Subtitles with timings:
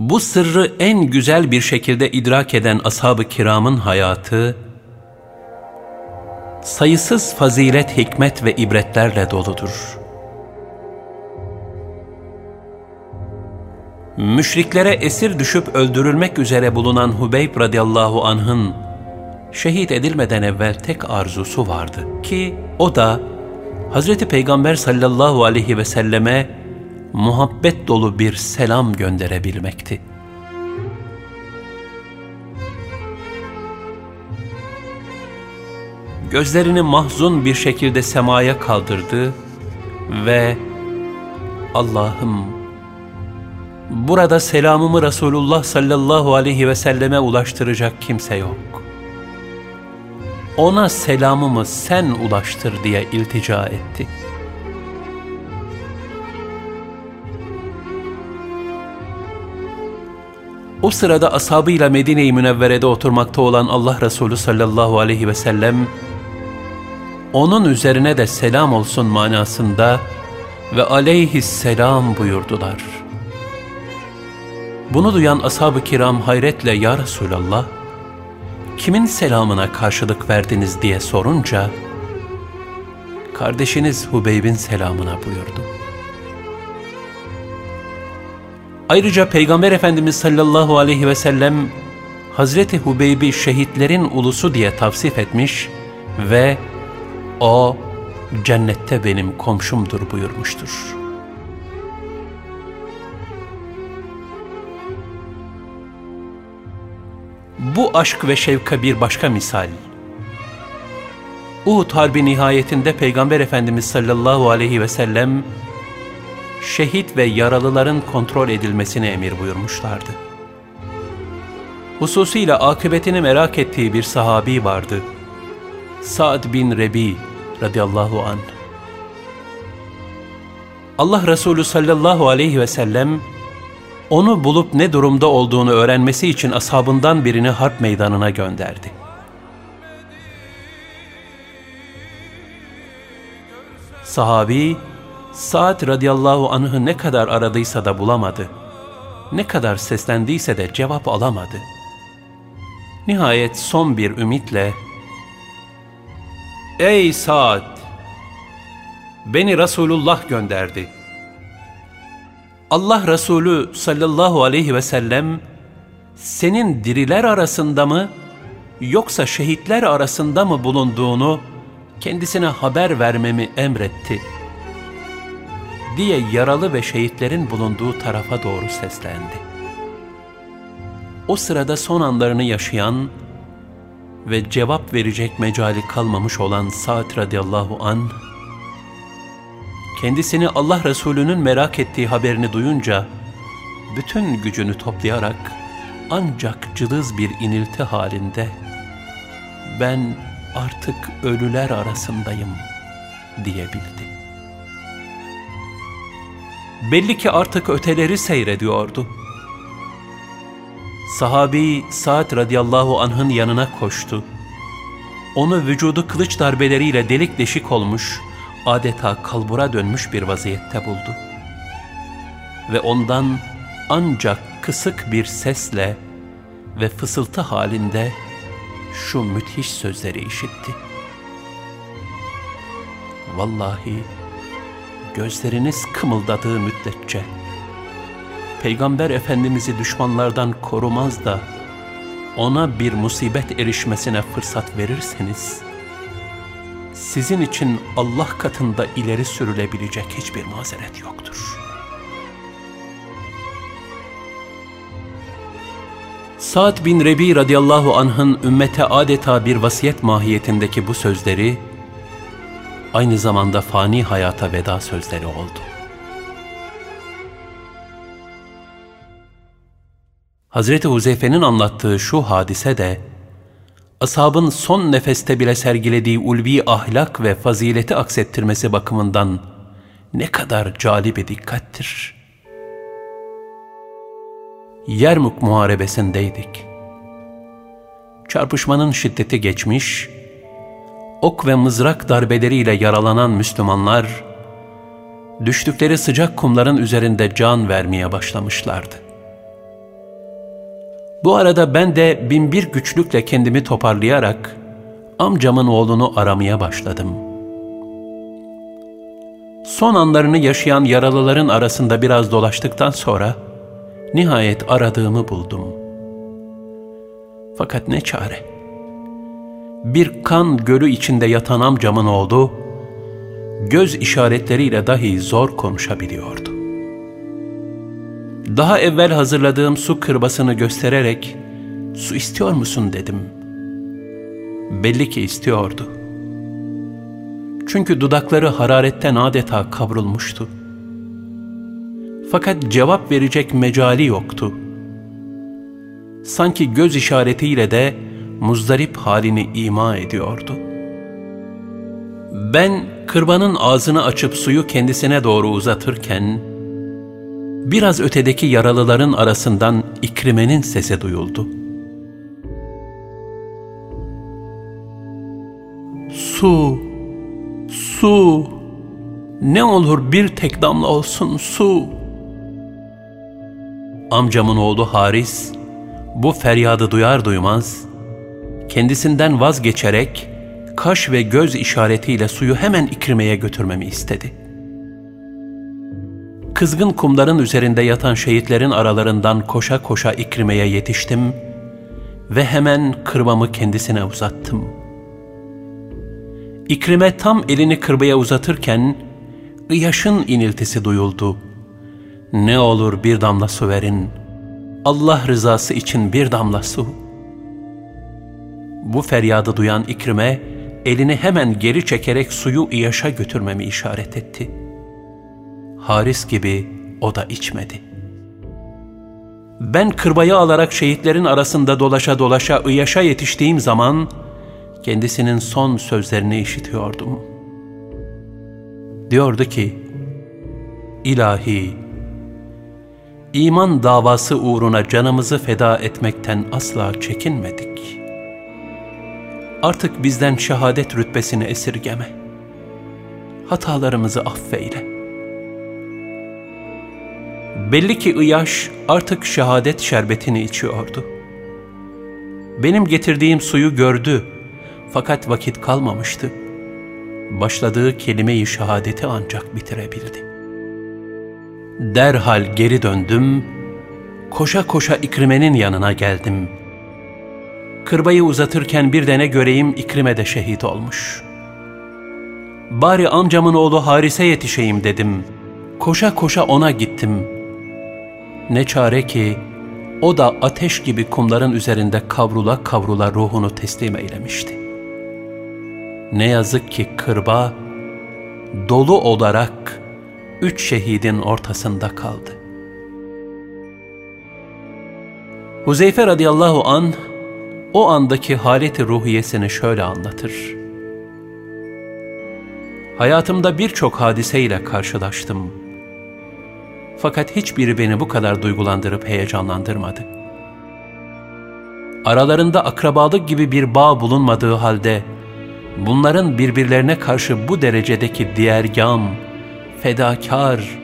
[0.00, 4.56] Bu sırrı en güzel bir şekilde idrak eden ashab-ı kiramın hayatı,
[6.62, 9.98] sayısız fazilet, hikmet ve ibretlerle doludur.
[14.16, 18.74] Müşriklere esir düşüp öldürülmek üzere bulunan Hubeyb radıyallahu anh'ın
[19.52, 23.20] şehit edilmeden evvel tek arzusu vardı ki o da
[23.92, 26.59] Hazreti Peygamber sallallahu aleyhi ve selleme
[27.12, 30.00] muhabbet dolu bir selam gönderebilmekti.
[36.30, 39.34] Gözlerini mahzun bir şekilde semaya kaldırdı
[40.26, 40.56] ve
[41.74, 42.44] Allah'ım
[43.90, 48.82] burada selamımı Resulullah sallallahu aleyhi ve selleme ulaştıracak kimse yok.
[50.56, 54.30] Ona selamımı sen ulaştır diye iltica etti.''
[60.82, 65.86] O sırada ashabıyla Medine-i Münevvere'de oturmakta olan Allah Resulü sallallahu aleyhi ve sellem,
[67.32, 70.00] onun üzerine de selam olsun manasında
[70.76, 72.76] ve aleyhisselam buyurdular.
[74.90, 77.64] Bunu duyan ashab-ı kiram hayretle ya Resulallah,
[78.78, 81.70] kimin selamına karşılık verdiniz diye sorunca,
[83.34, 85.79] kardeşiniz Hubeyb'in selamına buyurdu.
[88.90, 91.68] Ayrıca Peygamber Efendimiz sallallahu aleyhi ve sellem
[92.32, 95.68] Hazreti Hubeyb'i şehitlerin ulusu diye tavsif etmiş
[96.18, 96.58] ve
[97.40, 97.76] o
[98.44, 100.96] cennette benim komşumdur buyurmuştur.
[107.58, 109.68] Bu aşk ve şevka bir başka misal.
[111.66, 115.44] Uhud Harbi nihayetinde Peygamber Efendimiz sallallahu aleyhi ve sellem
[116.62, 120.10] şehit ve yaralıların kontrol edilmesini emir buyurmuşlardı.
[121.98, 125.02] Hususiyle akıbetini merak ettiği bir sahabi vardı.
[126.02, 127.16] Sa'd bin Rebi
[127.62, 128.60] radıyallahu anh.
[130.98, 133.20] Allah Resulü sallallahu aleyhi ve sellem
[134.10, 138.90] onu bulup ne durumda olduğunu öğrenmesi için ashabından birini harp meydanına gönderdi.
[144.04, 144.76] Sahabi
[145.32, 148.48] Saad radıyallahu anh'ı ne kadar aradıysa da bulamadı.
[149.32, 151.60] Ne kadar seslendiyse de cevap alamadı.
[153.06, 154.72] Nihayet son bir ümitle
[156.78, 157.62] Ey Saad!
[159.26, 160.88] Beni Resulullah gönderdi.
[162.70, 165.40] Allah Resulü sallallahu aleyhi ve sellem
[166.16, 168.08] senin diriler arasında mı
[168.80, 171.40] yoksa şehitler arasında mı bulunduğunu
[172.00, 174.39] kendisine haber vermemi emretti.''
[176.00, 179.38] Diye yaralı ve şehitlerin bulunduğu tarafa doğru seslendi.
[181.28, 183.10] O sırada son anlarını yaşayan
[184.26, 188.10] ve cevap verecek mecali kalmamış olan Sa'd radıyallahu an
[190.00, 193.06] kendisini Allah Resulü'nün merak ettiği haberini duyunca
[193.96, 195.52] bütün gücünü toplayarak
[196.10, 198.48] ancak cılız bir inilti halinde
[199.80, 200.16] ben
[200.54, 202.50] artık ölüler arasındayım
[203.44, 204.09] diyebildi.
[206.82, 209.06] Belli ki artık öteleri seyrediyordu.
[211.18, 214.24] Sahabi Sa'd radıyallahu anh'ın yanına koştu.
[215.34, 218.20] Onu vücudu kılıç darbeleriyle delik deşik olmuş,
[218.66, 221.16] adeta kalbura dönmüş bir vaziyette buldu.
[222.72, 223.38] Ve ondan
[223.88, 225.96] ancak kısık bir sesle
[226.80, 228.12] ve fısıltı halinde
[228.94, 230.74] şu müthiş sözleri işitti.
[233.36, 234.04] Vallahi
[235.14, 237.24] gözleriniz kımıldadığı müddetçe
[238.62, 241.40] Peygamber Efendimiz'i düşmanlardan korumaz da
[242.36, 245.60] ona bir musibet erişmesine fırsat verirseniz
[246.94, 251.56] sizin için Allah katında ileri sürülebilecek hiçbir mazeret yoktur.
[256.38, 261.58] Sa'd bin Rebi radıyallahu anh'ın ümmete adeta bir vasiyet mahiyetindeki bu sözleri
[262.94, 265.60] aynı zamanda fani hayata veda sözleri oldu.
[270.48, 273.00] Hazreti Huzeyfe'nin anlattığı şu hadise de,
[274.00, 279.40] ashabın son nefeste bile sergilediği ulvi ahlak ve fazileti aksettirmesi bakımından
[280.14, 282.14] ne kadar cali bir dikkattir.
[284.86, 286.66] Yermuk muharebesindeydik.
[288.28, 290.08] Çarpışmanın şiddeti geçmiş,
[291.22, 294.24] ok ve mızrak darbeleriyle yaralanan Müslümanlar,
[295.44, 298.94] düştükleri sıcak kumların üzerinde can vermeye başlamışlardı.
[301.24, 304.56] Bu arada ben de binbir güçlükle kendimi toparlayarak
[305.18, 307.08] amcamın oğlunu aramaya başladım.
[309.66, 313.34] Son anlarını yaşayan yaralıların arasında biraz dolaştıktan sonra
[314.14, 315.60] nihayet aradığımı buldum.
[317.58, 318.59] Fakat ne çare?
[319.84, 322.52] Bir kan gölü içinde yatan amcamın oğlu,
[323.70, 326.50] göz işaretleriyle dahi zor konuşabiliyordu.
[328.56, 331.36] Daha evvel hazırladığım su kırbasını göstererek,
[331.94, 333.16] su istiyor musun dedim.
[334.84, 335.88] Belli ki istiyordu.
[337.66, 340.48] Çünkü dudakları hararetten adeta kavrulmuştu.
[342.32, 344.52] Fakat cevap verecek mecali yoktu.
[346.24, 348.09] Sanki göz işaretiyle de
[348.40, 350.52] muzdarip halini ima ediyordu.
[352.54, 356.40] Ben kırbanın ağzını açıp suyu kendisine doğru uzatırken,
[357.70, 361.46] biraz ötedeki yaralıların arasından İkrime'nin sesi duyuldu.
[366.12, 366.78] Su,
[367.70, 368.46] su,
[369.42, 371.84] ne olur bir tek damla olsun su.
[374.10, 375.52] Amcamın oğlu Haris,
[376.14, 377.89] bu feryadı duyar duymaz,
[378.70, 380.28] kendisinden vazgeçerek,
[380.76, 384.32] kaş ve göz işaretiyle suyu hemen İkrime'ye götürmemi istedi.
[386.54, 391.32] Kızgın kumların üzerinde yatan şehitlerin aralarından koşa koşa İkrime'ye yetiştim
[392.30, 394.64] ve hemen kırbamı kendisine uzattım.
[396.68, 398.96] İkrime tam elini kırbaya uzatırken,
[399.70, 401.36] yaşın iniltisi duyuldu.
[402.32, 404.08] Ne olur bir damla su verin,
[404.84, 407.09] Allah rızası için bir damla su.
[408.82, 410.40] Bu feryadı duyan İkrime,
[410.84, 414.50] elini hemen geri çekerek suyu İyaş'a götürmemi işaret etti.
[415.78, 416.66] Haris gibi
[417.00, 417.74] o da içmedi.
[419.60, 424.08] Ben kırbayı alarak şehitlerin arasında dolaşa dolaşa İyaş'a yetiştiğim zaman,
[424.82, 427.20] kendisinin son sözlerini işitiyordum.
[429.10, 429.78] Diyordu ki,
[431.04, 431.70] İlahi,
[433.32, 437.99] iman davası uğruna canımızı feda etmekten asla çekinmedik.
[439.62, 442.10] Artık bizden şehadet rütbesini esirgeme.
[443.48, 444.86] Hatalarımızı affeyle.
[447.72, 451.04] Belli ki İyaş artık şehadet şerbetini içiyordu.
[452.62, 454.24] Benim getirdiğim suyu gördü
[454.92, 456.32] fakat vakit kalmamıştı.
[457.30, 460.24] Başladığı kelimeyi şehadeti ancak bitirebildi.
[461.94, 463.44] Derhal geri döndüm,
[464.30, 466.48] koşa koşa İkrime'nin yanına geldim.
[467.90, 471.22] Kırbayı uzatırken bir dene göreyim İkrime de şehit olmuş.
[472.70, 475.24] Bari amcamın oğlu Haris'e yetişeyim dedim.
[475.78, 477.26] Koşa koşa ona gittim.
[478.50, 479.36] Ne çare ki
[480.02, 484.58] o da ateş gibi kumların üzerinde kavrula kavrula ruhunu teslim eylemişti.
[486.12, 487.52] Ne yazık ki kırba
[488.68, 489.80] dolu olarak
[490.40, 492.30] üç şehidin ortasında kaldı.
[495.64, 496.94] Huzeyfe radıyallahu an
[497.72, 500.32] o andaki haleti ruhiyesini şöyle anlatır.
[502.98, 505.50] Hayatımda birçok hadiseyle karşılaştım.
[506.98, 510.06] Fakat hiçbiri beni bu kadar duygulandırıp heyecanlandırmadı.
[512.04, 515.02] Aralarında akrabalık gibi bir bağ bulunmadığı halde
[515.86, 519.10] bunların birbirlerine karşı bu derecedeki diğergam,
[519.82, 520.78] fedakar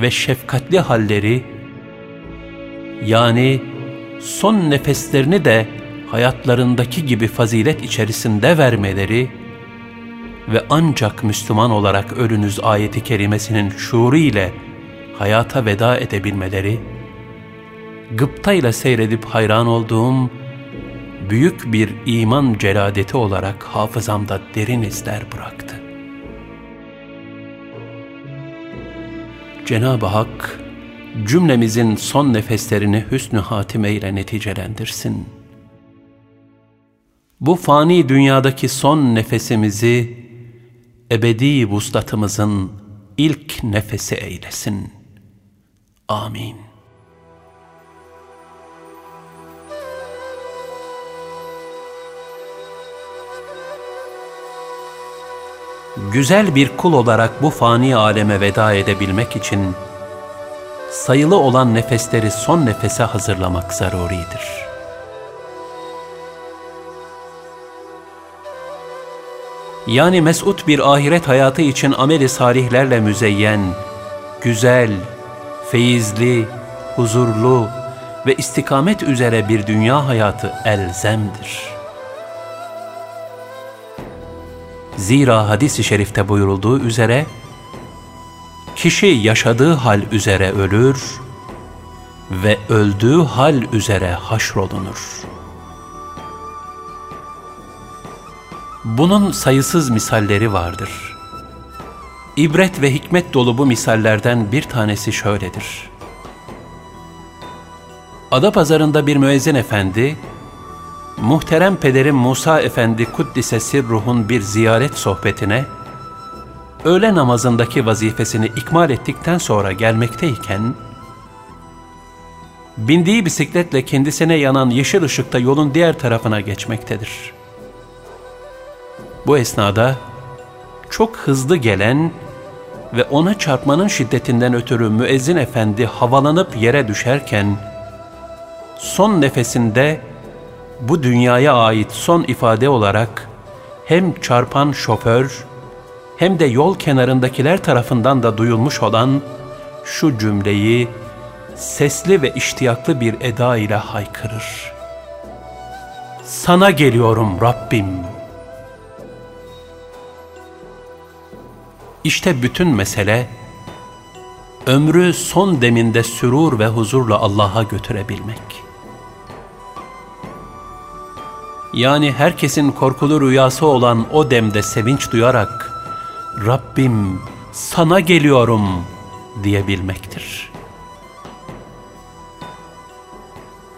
[0.00, 1.42] ve şefkatli halleri,
[3.04, 3.60] yani
[4.20, 5.66] son nefeslerini de
[6.10, 9.30] hayatlarındaki gibi fazilet içerisinde vermeleri
[10.48, 14.52] ve ancak Müslüman olarak ölünüz ayeti kerimesinin şuuru ile
[15.18, 16.80] hayata veda edebilmeleri,
[18.14, 20.30] gıptayla seyredip hayran olduğum
[21.30, 25.80] büyük bir iman celadeti olarak hafızamda derin izler bıraktı.
[29.66, 30.60] Cenab-ı Hak
[31.26, 35.39] cümlemizin son nefeslerini hüsnü hatime ile neticelendirsin.
[37.40, 40.18] Bu fani dünyadaki son nefesimizi
[41.12, 42.72] ebedi vuslatımızın
[43.16, 44.92] ilk nefesi eylesin.
[46.08, 46.56] Amin.
[56.12, 59.74] Güzel bir kul olarak bu fani aleme veda edebilmek için
[60.90, 64.59] sayılı olan nefesleri son nefese hazırlamak zaruridir.
[69.90, 73.60] Yani mesut bir ahiret hayatı için ameli salihlerle müzeyyen,
[74.40, 74.90] güzel,
[75.70, 76.48] feyizli,
[76.96, 77.68] huzurlu
[78.26, 81.62] ve istikamet üzere bir dünya hayatı elzemdir.
[84.96, 87.26] Zira hadis-i şerifte buyurulduğu üzere,
[88.76, 91.20] kişi yaşadığı hal üzere ölür
[92.30, 95.30] ve öldüğü hal üzere haşrolunur.
[98.98, 101.16] Bunun sayısız misalleri vardır.
[102.36, 105.90] İbret ve hikmet dolu bu misallerden bir tanesi şöyledir.
[108.30, 110.16] Ada pazarında bir müezzin efendi,
[111.20, 115.64] muhterem pederim Musa Efendi Kuddise Sirruh'un bir ziyaret sohbetine,
[116.84, 120.74] öğle namazındaki vazifesini ikmal ettikten sonra gelmekteyken,
[122.76, 127.39] bindiği bisikletle kendisine yanan yeşil ışıkta yolun diğer tarafına geçmektedir.
[129.30, 129.96] Bu esnada
[130.90, 132.12] çok hızlı gelen
[132.92, 137.56] ve ona çarpmanın şiddetinden ötürü müezzin efendi havalanıp yere düşerken,
[138.78, 140.00] son nefesinde
[140.80, 143.28] bu dünyaya ait son ifade olarak
[143.84, 145.44] hem çarpan şoför
[146.16, 149.20] hem de yol kenarındakiler tarafından da duyulmuş olan
[149.84, 150.88] şu cümleyi
[151.56, 154.72] sesli ve iştiyaklı bir eda ile haykırır.
[156.24, 158.19] Sana geliyorum Rabbim.
[162.04, 163.30] İşte bütün mesele,
[164.66, 168.62] ömrü son deminde sürur ve huzurla Allah'a götürebilmek.
[171.72, 175.72] Yani herkesin korkulu rüyası olan o demde sevinç duyarak,
[176.46, 178.62] Rabbim sana geliyorum
[179.42, 180.52] diyebilmektir.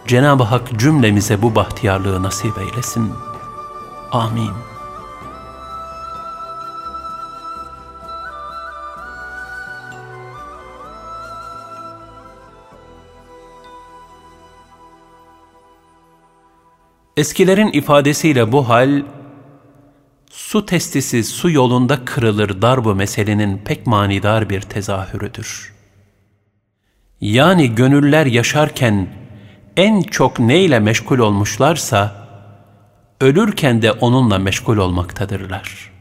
[0.07, 3.13] Cenab-ı Hak cümlemize bu bahtiyarlığı nasip eylesin.
[4.11, 4.72] Amin.
[17.17, 19.01] Eskilerin ifadesiyle bu hal,
[20.31, 25.73] su testisi su yolunda kırılır darbu meselenin pek manidar bir tezahürüdür.
[27.21, 29.07] Yani gönüller yaşarken
[29.77, 32.27] en çok neyle meşgul olmuşlarsa,
[33.21, 35.92] ölürken de onunla meşgul olmaktadırlar.''